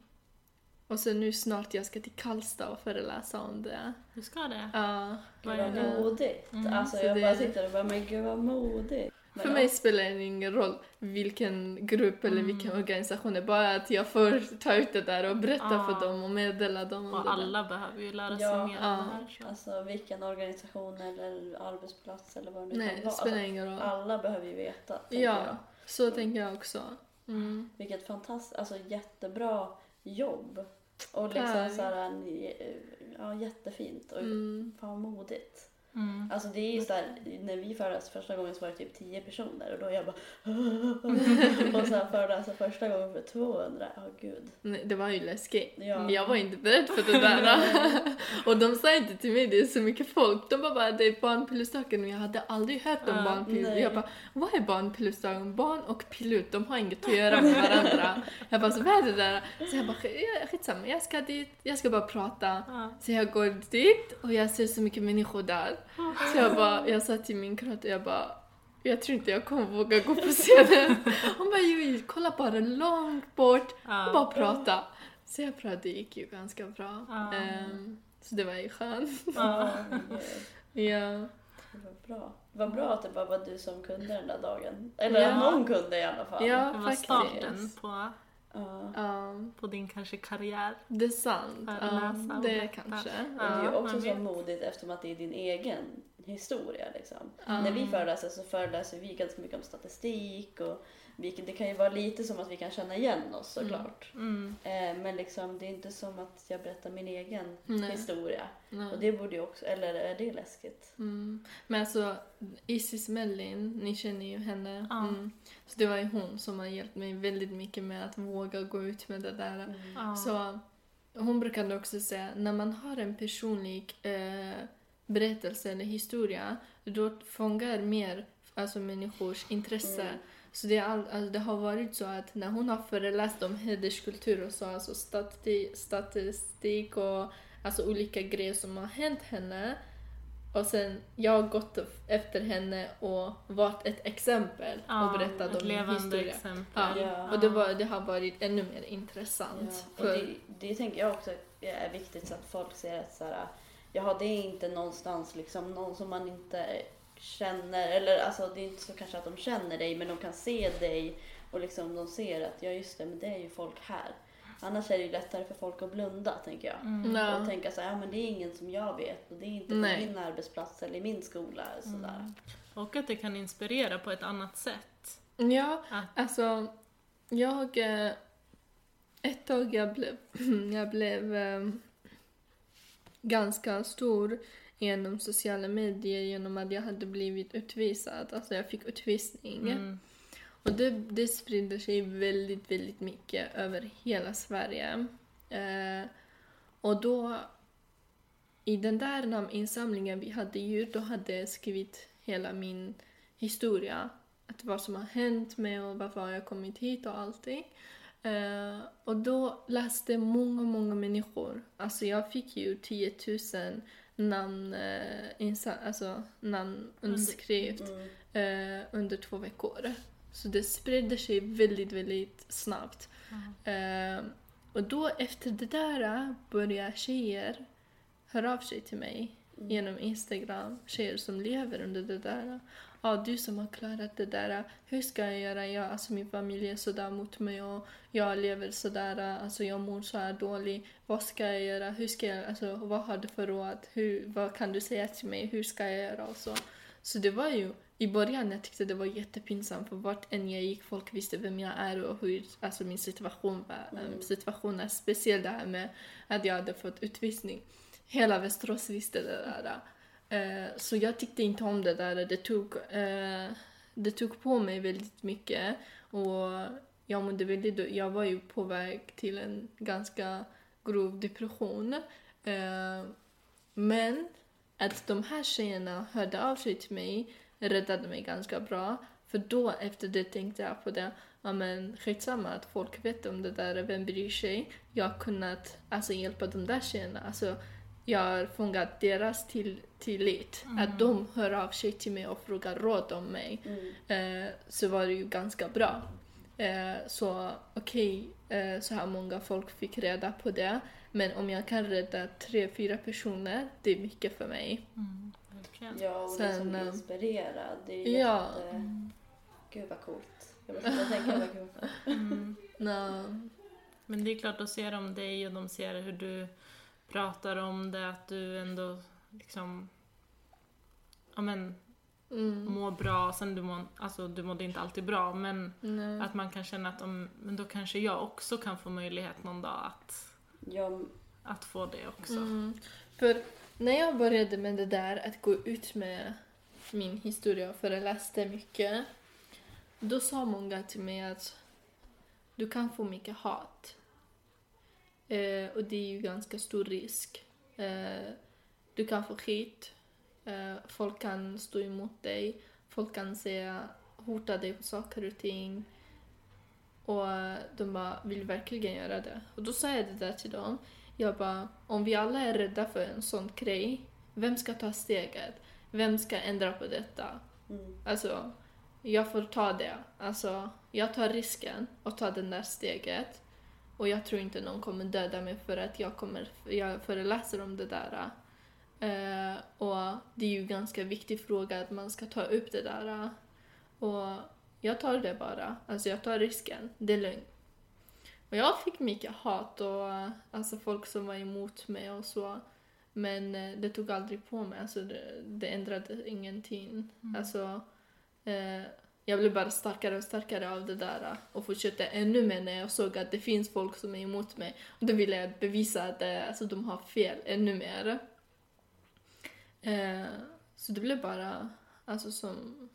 [0.88, 3.92] och sen nu snart jag ska till Karlstad och föreläsa om det.
[4.14, 4.70] Du ska det?
[4.72, 5.16] Ja.
[5.42, 6.52] Vad Gud vad modigt.
[6.52, 6.72] Mm.
[6.72, 9.14] Alltså Så jag det- bara sitter och bara, men gud vad modigt.
[9.36, 9.54] Men För ja.
[9.54, 13.44] mig spelar det ingen roll vilken grupp eller vilken organisation det är.
[13.44, 15.98] Bara att jag får ta ut det där och berätta Ja.
[16.00, 18.66] för dem och meddela dem om Och det alla behöver ju lära sig Ja.
[18.66, 18.90] mer Ja.
[18.92, 19.26] om det här.
[19.42, 19.48] Så.
[19.48, 22.76] Alltså vilken organisation eller arbetsplats eller vad det där.
[22.76, 23.14] nu Nej, kan det vara.
[23.14, 23.82] spelar Alltså, ingen roll.
[23.82, 24.98] alla behöver ju veta.
[25.08, 25.56] Ja, jag.
[25.86, 26.80] så tänker jag också.
[27.28, 27.70] Mm.
[27.76, 29.68] Vilket fantastiskt, alltså jättebra
[30.04, 30.64] jobb.
[31.12, 31.72] Och liksom Tack.
[31.72, 32.52] så här, en-
[33.18, 34.72] ja jättefint och Mm.
[34.80, 35.70] fan modigt.
[35.94, 36.30] Mm.
[36.32, 37.04] Alltså det är ju såhär,
[37.42, 40.14] när vi föreläste första gången så var det typ 10 personer och då jag bara
[41.80, 44.50] och sen föreläsa första gången för 200, ja gud.
[44.62, 45.72] Nej, Det var ju läskigt.
[45.76, 46.10] Ja.
[46.10, 47.60] Jag var inte beredd för det där.
[48.46, 50.50] och de sa inte till mig det är så mycket folk.
[50.50, 53.78] De bara, bara det är barnpilotdagen och jag hade aldrig hört om Ja, barnpilot.
[53.78, 55.56] Jag bara, vad är barnpilotdagen?
[55.56, 58.22] Barn och pilot, de har inget att göra med varandra.
[58.48, 59.40] jag bara, så vad är det där?
[59.70, 62.62] Så jag bara, "Ja, skitsamma, jag ska dit, jag ska bara prata.
[62.68, 62.94] Ja.
[63.00, 65.76] Så jag går dit och jag ser så mycket människor där.
[66.32, 68.30] Så jag bara, jag sa till min kurator, jag bara,
[68.82, 70.96] jag tror inte jag kommer våga gå på scenen.
[71.38, 74.84] Hon bara, jo, kolla bara långt bort och bara prata.
[75.24, 77.06] C-prao det gick ju ganska bra.
[77.34, 79.10] Ehm, så det var ju skönt.
[79.34, 79.70] Ja.
[80.72, 80.98] Det
[81.84, 82.32] var bra.
[82.52, 84.92] Var bra att det bara var du som kunde den där dagen.
[84.96, 85.40] Eller Ja.
[85.40, 86.46] någon kunde i alla fall.
[86.46, 86.58] Ja.
[86.58, 87.04] Det var faktiskt.
[87.04, 88.08] starten på,
[88.54, 88.92] Ja.
[88.94, 90.74] Ja, på din kanske karriär.
[90.88, 91.70] det är sant.
[91.80, 93.10] Ja, och det kanske.
[93.10, 95.84] Och det är ju Ja, också så modigt eftersom att det är din egen
[96.24, 96.86] historia.
[96.94, 97.30] Liksom.
[97.46, 97.60] Ja.
[97.60, 100.86] När vi föreläser så föreläser vi ganska mycket om statistik och
[101.16, 104.12] det kan ju vara lite som att vi kan känna igen oss såklart.
[104.14, 104.56] Mm.
[104.62, 107.90] Eh, men liksom, det är inte som att jag berättar min egen Nej.
[107.90, 108.42] historia.
[108.70, 108.92] Nej.
[108.92, 110.92] Och det borde ju också, eller är det läskigt?
[110.98, 111.44] Mm.
[111.66, 112.16] Men alltså,
[112.66, 114.86] Isis Mellin, ni känner ju henne.
[114.90, 115.08] Ja.
[115.08, 115.30] Mm.
[115.66, 118.82] Så det var ju hon som har hjälpt mig väldigt mycket med att våga gå
[118.82, 119.74] ut med det där.
[119.94, 120.16] Ja.
[120.16, 120.58] Så
[121.12, 124.52] hon brukade också säga, när man har en personlig eh,
[125.06, 130.02] berättelse eller historia, då fångar mer alltså, människors intresse.
[130.02, 130.14] Mm.
[130.54, 133.56] Så det, är all, alltså, det har varit så att när hon har föreläst om
[133.56, 137.26] hederskultur och så, alltså stati, statistik och
[137.64, 139.78] alltså, olika grejer som har hänt henne,
[140.54, 145.68] och sen jag har gått efter henne och varit ett exempel Ja, och berättat om
[145.68, 146.34] min historia.
[146.34, 146.64] exempel.
[146.74, 147.00] Ja.
[147.00, 147.30] Ja.
[147.32, 149.86] Och det, var, det har varit ännu mer intressant.
[149.96, 153.24] Ja, för, det, det tänker jag också är viktigt så att folk ser att så
[153.24, 153.46] här,
[153.92, 156.66] jaha, det är inte någonstans liksom någon som man inte
[157.16, 160.32] känner, eller alltså det är inte så kanske att de känner dig, men de kan
[160.32, 161.18] se dig
[161.50, 164.12] och liksom de ser att ja just det, men det är ju folk här.
[164.60, 166.80] Annars är det ju lättare för folk att blunda, tänker jag.
[166.80, 167.16] Mm.
[167.16, 167.38] Ja.
[167.40, 169.48] Och tänka så här, ja men det är ingen som jag vet och det är
[169.48, 170.06] inte på Nej.
[170.06, 171.64] min arbetsplats eller i min skola.
[171.82, 172.16] Sådär.
[172.18, 172.34] Mm.
[172.74, 175.20] Och att det kan inspirera på ett annat sätt.
[175.36, 176.66] Ja, Att, alltså
[177.28, 177.78] jag...
[177.78, 178.12] eh,
[179.22, 180.16] Ett tag jag blev,
[180.72, 181.68] jag blev eh,
[183.22, 184.38] ganska stor
[184.78, 188.26] genom sociala medier genom att jag hade blivit utvisad.
[188.32, 189.70] Alltså jag fick utvisning.
[189.70, 189.98] mm.
[190.64, 195.06] Och det, det sprider sig väldigt, väldigt mycket över hela Sverige.
[195.50, 196.08] Eh,
[196.80, 197.36] och då,
[198.64, 202.94] i den där namninsamlingen vi hade gjort, då hade jag skrivit hela min
[203.36, 204.10] historia.
[204.46, 207.64] Att vad som har hänt mig och varför har jag kommit hit och allting.
[208.22, 211.62] Eh, och då läste många, många människor.
[211.76, 213.80] Alltså jag fick ju 10 000
[214.16, 215.54] namn, eh,
[215.86, 217.82] alltså namn underskrift
[218.32, 218.80] Mm.
[218.80, 219.92] eh, under två veckor.
[220.32, 223.08] Så det sprider sig väldigt, väldigt snabbt.
[223.64, 224.24] Eh,
[224.72, 227.64] och då efter det där börjar tjejer
[228.26, 230.78] höra av sig till mig genom Instagram.
[230.86, 232.60] Tjejer som lever under det där.
[233.00, 234.64] Ja, du som har klarat det där.
[234.86, 235.66] Hur ska jag göra?
[235.66, 239.38] Jag, alltså min familj är sådär mot mig och jag lever sådär.
[239.42, 240.86] Alltså jag mår så här dåligt.
[241.06, 241.90] Vad ska jag göra?
[241.90, 243.78] Hur ska jag, alltså vad har du för råd?
[243.92, 245.46] Hur, vad kan du säga till mig?
[245.46, 246.26] Hur ska jag göra?
[246.26, 246.54] Och så.
[247.02, 250.62] Så det var ju i början jag tyckte det var jättepinsamt för vart än jag
[250.62, 254.00] gick folk visste vem jag är och hur alltså min situation var.
[254.00, 254.22] Mm.
[254.22, 255.88] Situation är speciell det här med
[256.26, 257.62] att jag hade fått utvisning.
[258.06, 259.80] Hela Västerås visste det där.
[260.28, 262.26] Eh, så jag tyckte inte om det där.
[262.26, 263.50] Det tog, eh,
[263.94, 265.76] det tog på mig väldigt mycket
[266.10, 266.66] och
[267.06, 270.44] jag mådde väldigt Jag var ju på väg till en ganska
[270.84, 271.94] grov depression.
[272.44, 273.04] Eh,
[273.74, 274.28] men
[274.78, 278.96] att de här tjejerna hörde av sig till mig räddade mig ganska bra.
[279.26, 281.10] För då efter det tänkte jag på det,
[281.42, 284.70] ja men skitsamma att folk vet om det där, vem bryr sig?
[284.92, 287.20] Jag har kunnat alltså, hjälpa de där tjejerna.
[287.20, 287.56] Alltså,
[288.04, 290.64] jag har fångat deras till, tillit.
[290.78, 293.60] Att de hör av sig till mig och frågar råd om mig.
[293.64, 294.44] Mm.
[294.44, 296.02] Eh, så var det ju ganska bra.
[296.56, 300.80] Eh, så okej, eh, så här många folk fick reda på det.
[301.12, 304.86] Men om jag kan rädda tre, fyra personer, det är mycket för mig.
[304.96, 305.32] Mm.
[306.00, 307.78] Ja, och Sen, liksom eh, inspirerad.
[307.86, 308.48] Det är ju ja.
[308.64, 309.10] jätte...
[309.70, 310.54] Gud vad coolt.
[310.66, 311.68] Jag måste bara tänka vad kul.
[312.06, 312.56] Mm.
[314.06, 316.46] Men det är klart, då ser de dig och de ser hur du
[317.14, 318.98] pratar om det, att du ändå
[319.30, 319.88] liksom
[321.34, 321.74] ja men,
[322.30, 323.32] mm, mår bra.
[323.32, 326.20] Sen du, må, alltså, du mådde inte alltid bra, men nej.
[326.20, 329.62] att man kan känna att om, men då kanske jag också kan få möjlighet någon
[329.62, 331.06] dag att, Jag,
[331.42, 332.36] att få det också.
[332.36, 332.74] Mm.
[333.18, 333.42] För
[333.78, 336.32] när jag började med det där att gå ut med
[336.90, 339.04] min historia och föreläste mycket,
[340.00, 341.56] då sa många till mig att
[342.54, 343.96] du kan få mycket hat.
[345.28, 347.44] Eh, och det är ju ganska stor risk.
[347.76, 348.32] Eh,
[348.94, 349.92] du kan få skit.
[350.44, 352.60] Eh, folk kan stå emot dig.
[352.88, 355.84] Folk kan säga, hota dig på saker och ting.
[357.04, 357.26] Och
[357.76, 359.40] de bara, vill verkligen göra det?
[359.54, 360.78] Och då sa jag det där till dem.
[361.16, 364.00] Jag bara, om vi alla är rädda för en sån grej,
[364.34, 365.54] vem ska ta steget?
[365.90, 367.40] Vem ska ändra på detta?
[367.70, 368.52] mm, Alltså,
[369.02, 369.96] jag får ta det.
[370.18, 373.43] Alltså, jag tar risken och tar det där steget.
[374.04, 377.76] Och jag tror inte någon kommer döda mig för att jag, kommer, jag föreläser om
[377.76, 378.30] det där.
[379.00, 382.82] Eh, och det är ju en ganska viktig fråga att man ska ta upp det
[382.82, 383.30] där.
[383.98, 384.36] Och
[384.80, 385.76] jag tar det bara.
[385.86, 386.90] Alltså jag tar risken.
[386.98, 387.48] Det är lugnt.
[388.50, 392.60] Och jag fick mycket hat och alltså folk som var emot mig och så.
[393.12, 394.78] Men eh, det tog aldrig på mig.
[394.78, 397.08] Alltså det, det ändrade ingenting.
[397.22, 397.36] Mm.
[397.36, 397.80] Alltså,
[398.44, 398.82] eh,
[399.24, 402.90] jag blev bara starkare och starkare av det där och fortsatte ännu mer när jag
[402.90, 404.76] såg att det finns folk som är emot mig.
[404.88, 408.18] Och då ville jag bevisa att eh, alltså, de har fel ännu mer.
[409.82, 410.26] Eh,
[410.76, 411.70] så det blev bara,
[412.04, 412.88] alltså som,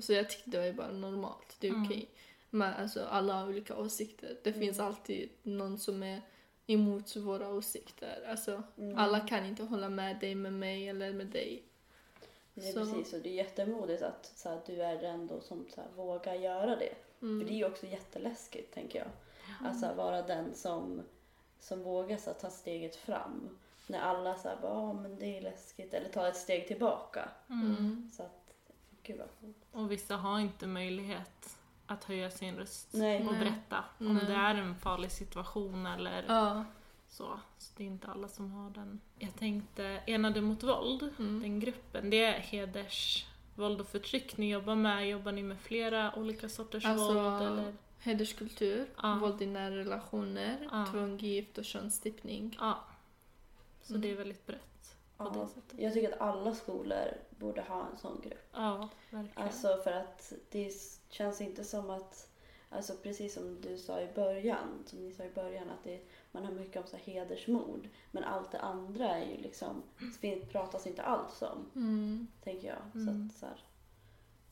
[0.00, 1.84] så jag tyckte det var bara normalt, det är Mm.
[1.84, 2.08] okej.
[2.50, 4.36] Men alltså alla har olika åsikter.
[4.44, 6.20] Det finns alltid någon som är
[6.66, 8.26] emot våra åsikter.
[8.30, 8.98] Alltså Mm.
[8.98, 11.62] alla kan inte hålla med dig, med mig eller med dig.
[12.54, 15.40] Det är Så- precis, och det är jättemodigt att så här, du är den då
[15.40, 16.94] som så här, vågar göra det.
[17.22, 17.40] Mm.
[17.40, 19.08] För det är ju också jätteläskigt, tänker jag.
[19.70, 21.02] Att så här, vara den som,
[21.60, 23.58] som vågar så här, ta steget fram.
[23.86, 27.28] När alla säger bara, "Ja, men det är läskigt, eller tar ett steg tillbaka.
[27.50, 28.10] Mm.
[28.16, 28.52] Så att,
[29.02, 29.56] gud vad coolt.
[29.72, 33.18] Och vissa har inte möjlighet att höja sin röst Nej.
[33.26, 33.38] och Nej.
[33.40, 34.24] berätta om Nej.
[34.26, 36.64] det är en farlig situation eller Ja.
[37.14, 37.40] Så.
[37.58, 39.00] Så det är inte alla som har den.
[39.18, 41.40] Jag tänkte Enade mot våld, Mm.
[41.42, 45.08] den gruppen, det är hedersvåld och förtryck ni jobbar med.
[45.08, 47.42] Jobbar ni med flera olika sorters Alltså, våld?
[47.42, 47.74] Eller?
[47.98, 49.14] Hederskultur, Ja.
[49.20, 50.86] våld i nära relationer, Ja.
[50.90, 52.56] tvångsgift och könsstympning.
[52.60, 52.78] Ja.
[53.82, 54.00] Så Mm.
[54.02, 55.80] det är väldigt brett på det sättet.
[55.80, 58.48] jag tycker att alla skolor borde ha en sån grupp.
[58.52, 59.44] Ja, verkligen.
[59.48, 60.72] Alltså för att det
[61.10, 62.28] känns inte som att,
[62.74, 66.00] alltså precis som du sa i början, som ni sa i början, att det,
[66.32, 67.88] man har mycket om så här hedersmord.
[68.10, 69.82] Men allt det andra är ju liksom,
[70.52, 72.26] pratas inte alls om, Mm.
[72.44, 72.78] tänker jag.
[73.02, 73.06] Mm.
[73.06, 73.60] Så att, så här,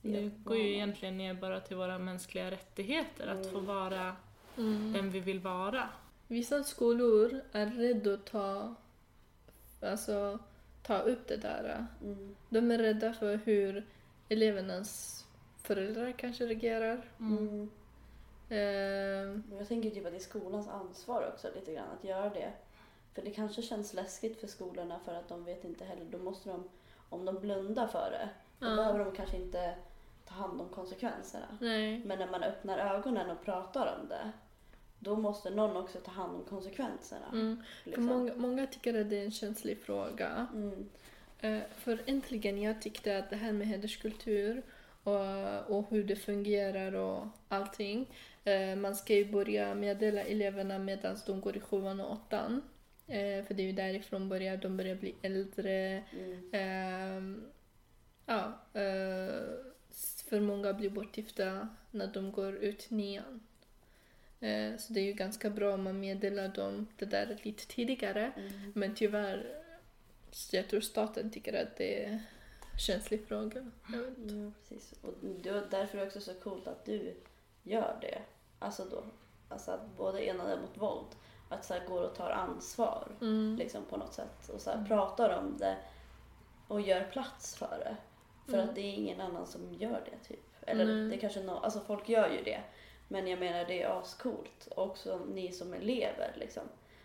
[0.02, 3.66] det jag går ju egentligen ner bara till våra mänskliga rättigheter, att få Mm.
[3.66, 4.16] vara
[4.58, 4.92] Mm.
[4.92, 5.88] den vi vill vara.
[6.28, 8.74] Vissa skolor är rädda att ta,
[9.82, 10.38] alltså,
[10.82, 11.86] ta upp det där.
[12.02, 12.34] Mm.
[12.48, 13.86] De är rädda för hur
[14.28, 15.24] elevernas
[15.62, 17.10] föräldrar kanske reagerar.
[17.20, 17.38] Mm.
[17.38, 17.60] Mm.
[17.62, 18.41] Eh, Och
[19.58, 22.52] Jag tänker typ att det är skolans ansvar också lite grann att göra det.
[23.14, 26.48] För det kanske känns läskigt för skolorna för att de vet inte heller, då måste
[26.50, 26.64] de,
[27.08, 28.28] om de blundar för det,
[28.58, 28.76] då Ja.
[28.76, 29.74] behöver de kanske inte
[30.28, 31.58] ta hand om konsekvenserna.
[31.60, 32.02] nej.
[32.04, 34.30] Men när man öppnar ögonen och pratar om det,
[34.98, 37.26] då måste någon också ta hand om konsekvenserna.
[37.32, 37.62] Mm.
[37.82, 38.06] För Liksom.
[38.06, 40.46] många, många tycker att det är en känslig fråga.
[40.52, 40.88] Mm.
[41.40, 44.62] Eh, för äntligen, jag tyckte att det här med hederskultur
[45.04, 48.06] och, och hur det fungerar och allting.
[48.44, 52.62] Eh, man ska ju börja meddela eleverna medan de går i sjuan och åttan.
[53.06, 56.04] Eh, för det är ju därifrån börjar de börjar bli äldre.
[56.12, 56.50] Mm.
[56.52, 57.44] Ehm,
[58.26, 59.42] ja, eh,
[60.28, 63.40] för många blir bortgifta när de går ut nian.
[64.78, 68.32] Så det är ju ganska bra om man meddelar dem det där lite tidigare.
[68.36, 68.72] Mm.
[68.74, 69.62] Men tyvärr,
[70.52, 72.18] jag tror staten tycker att det är en
[72.78, 73.70] känslig fråga.
[73.92, 73.98] Ja,
[74.68, 74.94] precis.
[75.02, 77.14] Och då, därför är det också så coolt att du
[77.62, 78.18] gör det.
[78.58, 79.02] Alltså då,
[79.48, 81.06] alltså att både enade mot våld,
[81.48, 83.56] att så här går och tar ansvar Mm.
[83.58, 85.76] liksom på något sätt och så här pratar om det
[86.68, 87.96] och gör plats för det.
[88.46, 88.68] För Mm.
[88.68, 90.46] att det är ingen annan som gör det typ.
[90.66, 91.10] Eller Nej.
[91.10, 92.60] det kanske no, alltså folk gör ju det.
[93.08, 94.68] Men jag menar det är ascoolt.
[94.76, 96.62] Också ni som elever liksom.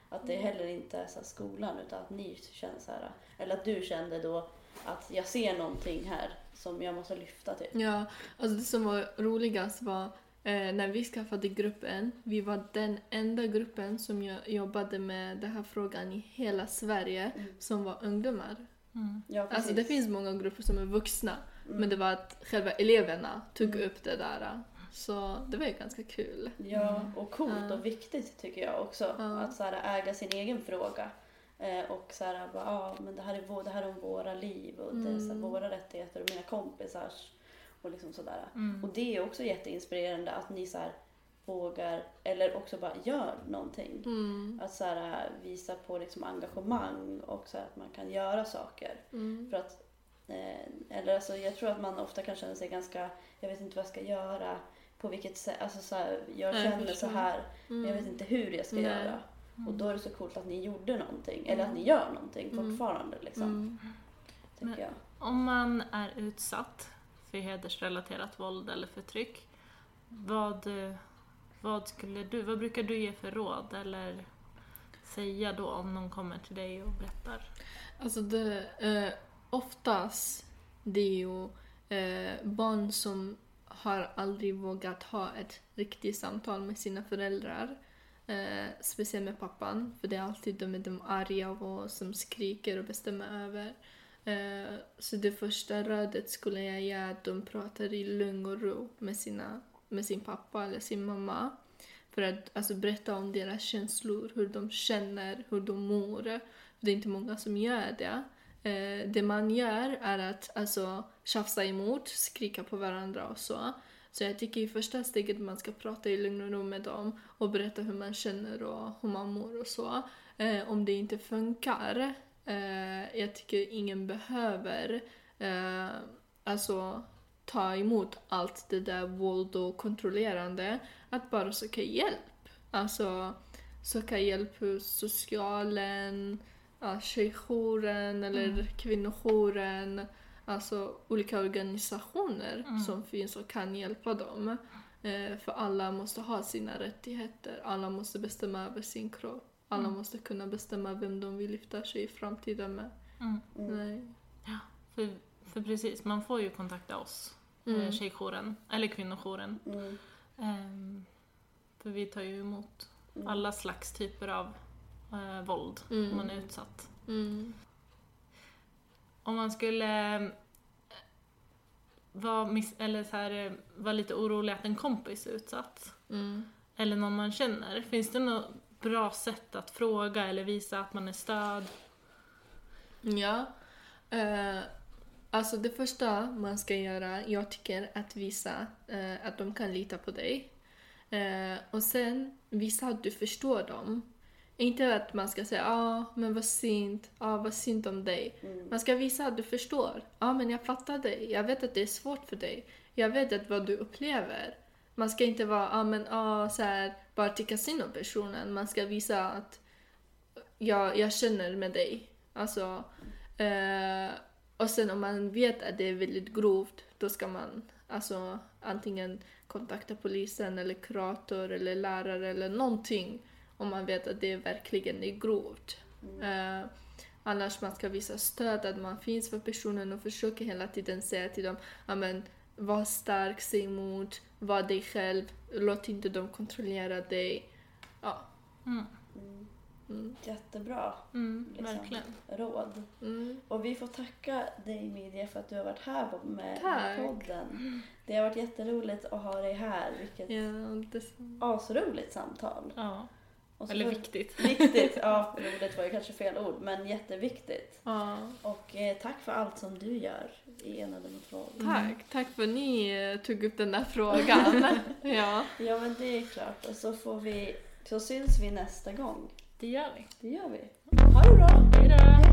[0.09, 0.45] Att det Mm.
[0.47, 3.11] heller inte är så skolan utan att ni känner så här.
[3.37, 4.47] Eller att du kände då
[4.85, 7.69] att jag ser någonting här som jag måste lyfta typ.
[7.75, 8.05] Ja,
[8.39, 10.09] alltså det som var roligast var
[10.47, 15.51] eh, när vi skaffade gruppen, vi var den enda gruppen som jo- jobbade med den
[15.51, 17.47] här frågan i hela Sverige Mm.
[17.59, 18.55] som var ungdomar.
[18.95, 19.21] Mm.
[19.27, 19.57] Ja, precis.
[19.57, 21.35] Alltså det finns många grupper som är vuxna,
[21.65, 21.79] Mm.
[21.79, 23.87] men det var att själva eleverna tog Mm.
[23.87, 24.61] upp det där.
[24.91, 26.49] Så det var ju ganska kul.
[26.57, 29.05] Ja, och coolt och viktigt tycker jag också.
[29.19, 31.09] Att så här, äga sin egen fråga.
[31.59, 33.99] Eh, och så här, bara, ah, men det här är, vår, det här är om
[33.99, 35.41] våra liv och det är så här, Mm.
[35.41, 37.31] våra rättigheter och mina kompisars.
[37.81, 38.45] Och liksom sådär.
[38.55, 38.83] Mm.
[38.83, 40.91] Och det är också jätteinspirerande att ni så här,
[41.45, 44.03] vågar, eller också bara gör någonting.
[44.05, 44.61] Mm.
[44.63, 48.95] Att så här, visa på liksom engagemang och så här, att man kan göra saker.
[49.13, 49.47] Mm.
[49.49, 49.83] För att,
[50.27, 53.09] eh, eller alltså, jag tror att man ofta kan känna sig ganska,
[53.39, 54.57] jag vet inte vad jag ska göra,
[54.99, 58.03] på vilket sätt, alltså så här, jag jag känner så här, men jag Mm.
[58.03, 58.83] vet inte hur jag ska Nej.
[58.85, 59.19] göra.
[59.67, 61.87] Och då är det så coolt att ni gjorde någonting, eller att ni Mm.
[61.87, 62.69] gör någonting Mm.
[62.77, 63.79] fortfarande liksom,
[64.59, 64.91] tänker jag.
[65.19, 66.89] Om man är utsatt
[67.31, 69.47] för hedersrelaterat våld eller förtryck,
[70.09, 70.67] vad,
[71.61, 74.25] vad skulle du, vad brukar du ge för råd eller
[75.03, 77.49] säga då om någon kommer till dig och berättar?
[77.99, 79.13] Alltså det, eh,
[79.49, 80.45] oftast
[80.83, 81.43] det är ju
[81.97, 87.77] eh, barn som har aldrig vågat ha ett riktigt samtal med sina föräldrar.
[88.27, 92.79] Eh, speciellt med pappan, för det är alltid de, är de arga och som skriker
[92.79, 93.73] och bestämmer över.
[94.27, 98.89] Eh, så det första rådet skulle jag ge att de pratar i lugn och ro
[98.97, 101.49] med, sina, med sin pappa eller sin mamma.
[102.11, 106.39] För att alltså, berätta om deras känslor, hur de känner, hur de mår.
[106.79, 108.23] Det är inte många som gör det.
[108.69, 113.73] Eh, det man gör är att alltså, tjafsa emot, skrika på varandra och så.
[114.11, 117.19] Så jag tycker i första steget man ska prata i lugn och ro med dem
[117.23, 120.01] och berätta hur man känner och hur man mår och så.
[120.37, 122.13] Eh, om det inte funkar,
[122.47, 125.01] eh, jag tycker ingen behöver
[125.39, 125.87] eh,
[126.43, 127.03] alltså
[127.45, 130.79] ta emot allt det där våld och kontrollerande.
[131.09, 132.49] Att bara söka hjälp.
[132.71, 133.33] Alltså
[133.83, 136.39] söka hjälp hos socialen,
[136.79, 138.65] ja, tjejjouren eller Mm.
[138.77, 140.05] kvinnojouren.
[140.45, 142.79] Alltså olika organisationer Mm.
[142.79, 144.57] som finns och kan hjälpa dem.
[145.01, 147.61] Eh, för alla måste ha sina rättigheter.
[147.63, 149.53] Alla måste bestämma över sin kropp.
[149.69, 149.97] Alla Mm.
[149.97, 152.89] måste kunna bestämma vem de vill lyfta sig i framtiden med.
[153.19, 153.39] Mm.
[153.55, 154.01] Nej.
[154.95, 155.09] För,
[155.45, 157.79] för precis, man får ju kontakta oss, Mm.
[157.81, 157.91] mm.
[157.91, 159.59] tjejjouren, eller kvinnojouren.
[159.65, 159.97] Mm.
[160.37, 161.05] Ehm,
[161.79, 163.27] för vi tar ju emot Mm.
[163.27, 164.53] alla slags typer av
[165.13, 166.11] eh, våld Mm.
[166.11, 166.89] om man är utsatt.
[167.07, 167.53] Mm.
[169.23, 170.29] Om man skulle eh,
[172.13, 176.43] vara, miss- eller så här, eh, vara lite orolig att en kompis är utsatt, Mm.
[176.75, 178.45] eller någon man känner, finns det något
[178.79, 181.63] bra sätt att fråga eller visa att man är stöd?
[183.01, 183.45] Ja.
[184.09, 184.59] Eh,
[185.29, 189.97] alltså det första man ska göra, jag tycker att visa eh, att de kan lita
[189.97, 190.51] på dig.
[191.09, 194.13] Eh, och sen visa att du förstår dem.
[194.57, 198.03] Inte att man ska säga ja ah, men vad synd, ja ah, vad synd om
[198.03, 198.39] dig.
[198.41, 198.69] Mm.
[198.69, 200.01] Man ska visa att du förstår.
[200.19, 202.65] Ja ah, men jag fattar dig, jag vet att det är svårt för dig.
[202.95, 204.57] Jag vet att vad du upplever.
[204.99, 208.53] Man ska inte vara, ah, men ah, så här, bara tycka synd om personen.
[208.53, 209.59] Man ska visa att
[210.57, 212.09] jag, jag känner med dig.
[212.33, 212.83] Alltså,
[213.37, 214.09] eh,
[214.57, 219.21] och sen om man vet att det är väldigt grovt, då ska man alltså antingen
[219.47, 223.21] kontakta polisen eller kurator eller lärare eller någonting
[223.57, 225.77] om man vet att det verkligen är grovt.
[226.21, 226.69] Eh,
[227.23, 231.29] annars man ska visa stöd, att man finns för personen och försöka hela tiden säga
[231.29, 231.57] till dem,
[232.57, 237.49] var stark, säg emot, var dig själv, låt inte dem kontrollera dig.
[238.01, 238.21] Ja.
[238.65, 238.85] Mm.
[239.15, 239.47] Mm.
[239.89, 240.15] Mm.
[240.23, 242.03] Jättebra Mm, liksom, verkligen.
[242.27, 242.83] råd.
[243.01, 243.41] Mm.
[243.47, 246.81] Och vi får tacka dig Midja för att du har varit här med, Tack.
[246.81, 247.81] med podden.
[248.05, 249.91] Det har varit jätteroligt att ha dig här.
[249.99, 252.71] Vilket Ja, det asroligt samtal.
[252.75, 253.07] Ja.
[253.57, 254.39] Och så Eller viktigt.
[254.45, 257.79] Viktigt, ja roligt var ju kanske fel ord men jätteviktigt.
[257.83, 258.17] ja.
[258.41, 260.31] Och eh, tack för allt som du gör
[260.63, 261.63] i Enade mot våld.
[261.63, 264.77] Tack, tack för att ni eh, tog upp den där frågan.
[265.01, 265.43] ja.
[265.59, 267.55] Ja men det är klart och så får vi,
[267.89, 269.29] så syns vi nästa gång.
[269.59, 270.07] Det gör vi.
[270.19, 270.59] Det gör vi.
[271.13, 271.47] Ha det bra!
[271.73, 272.26] Hej då!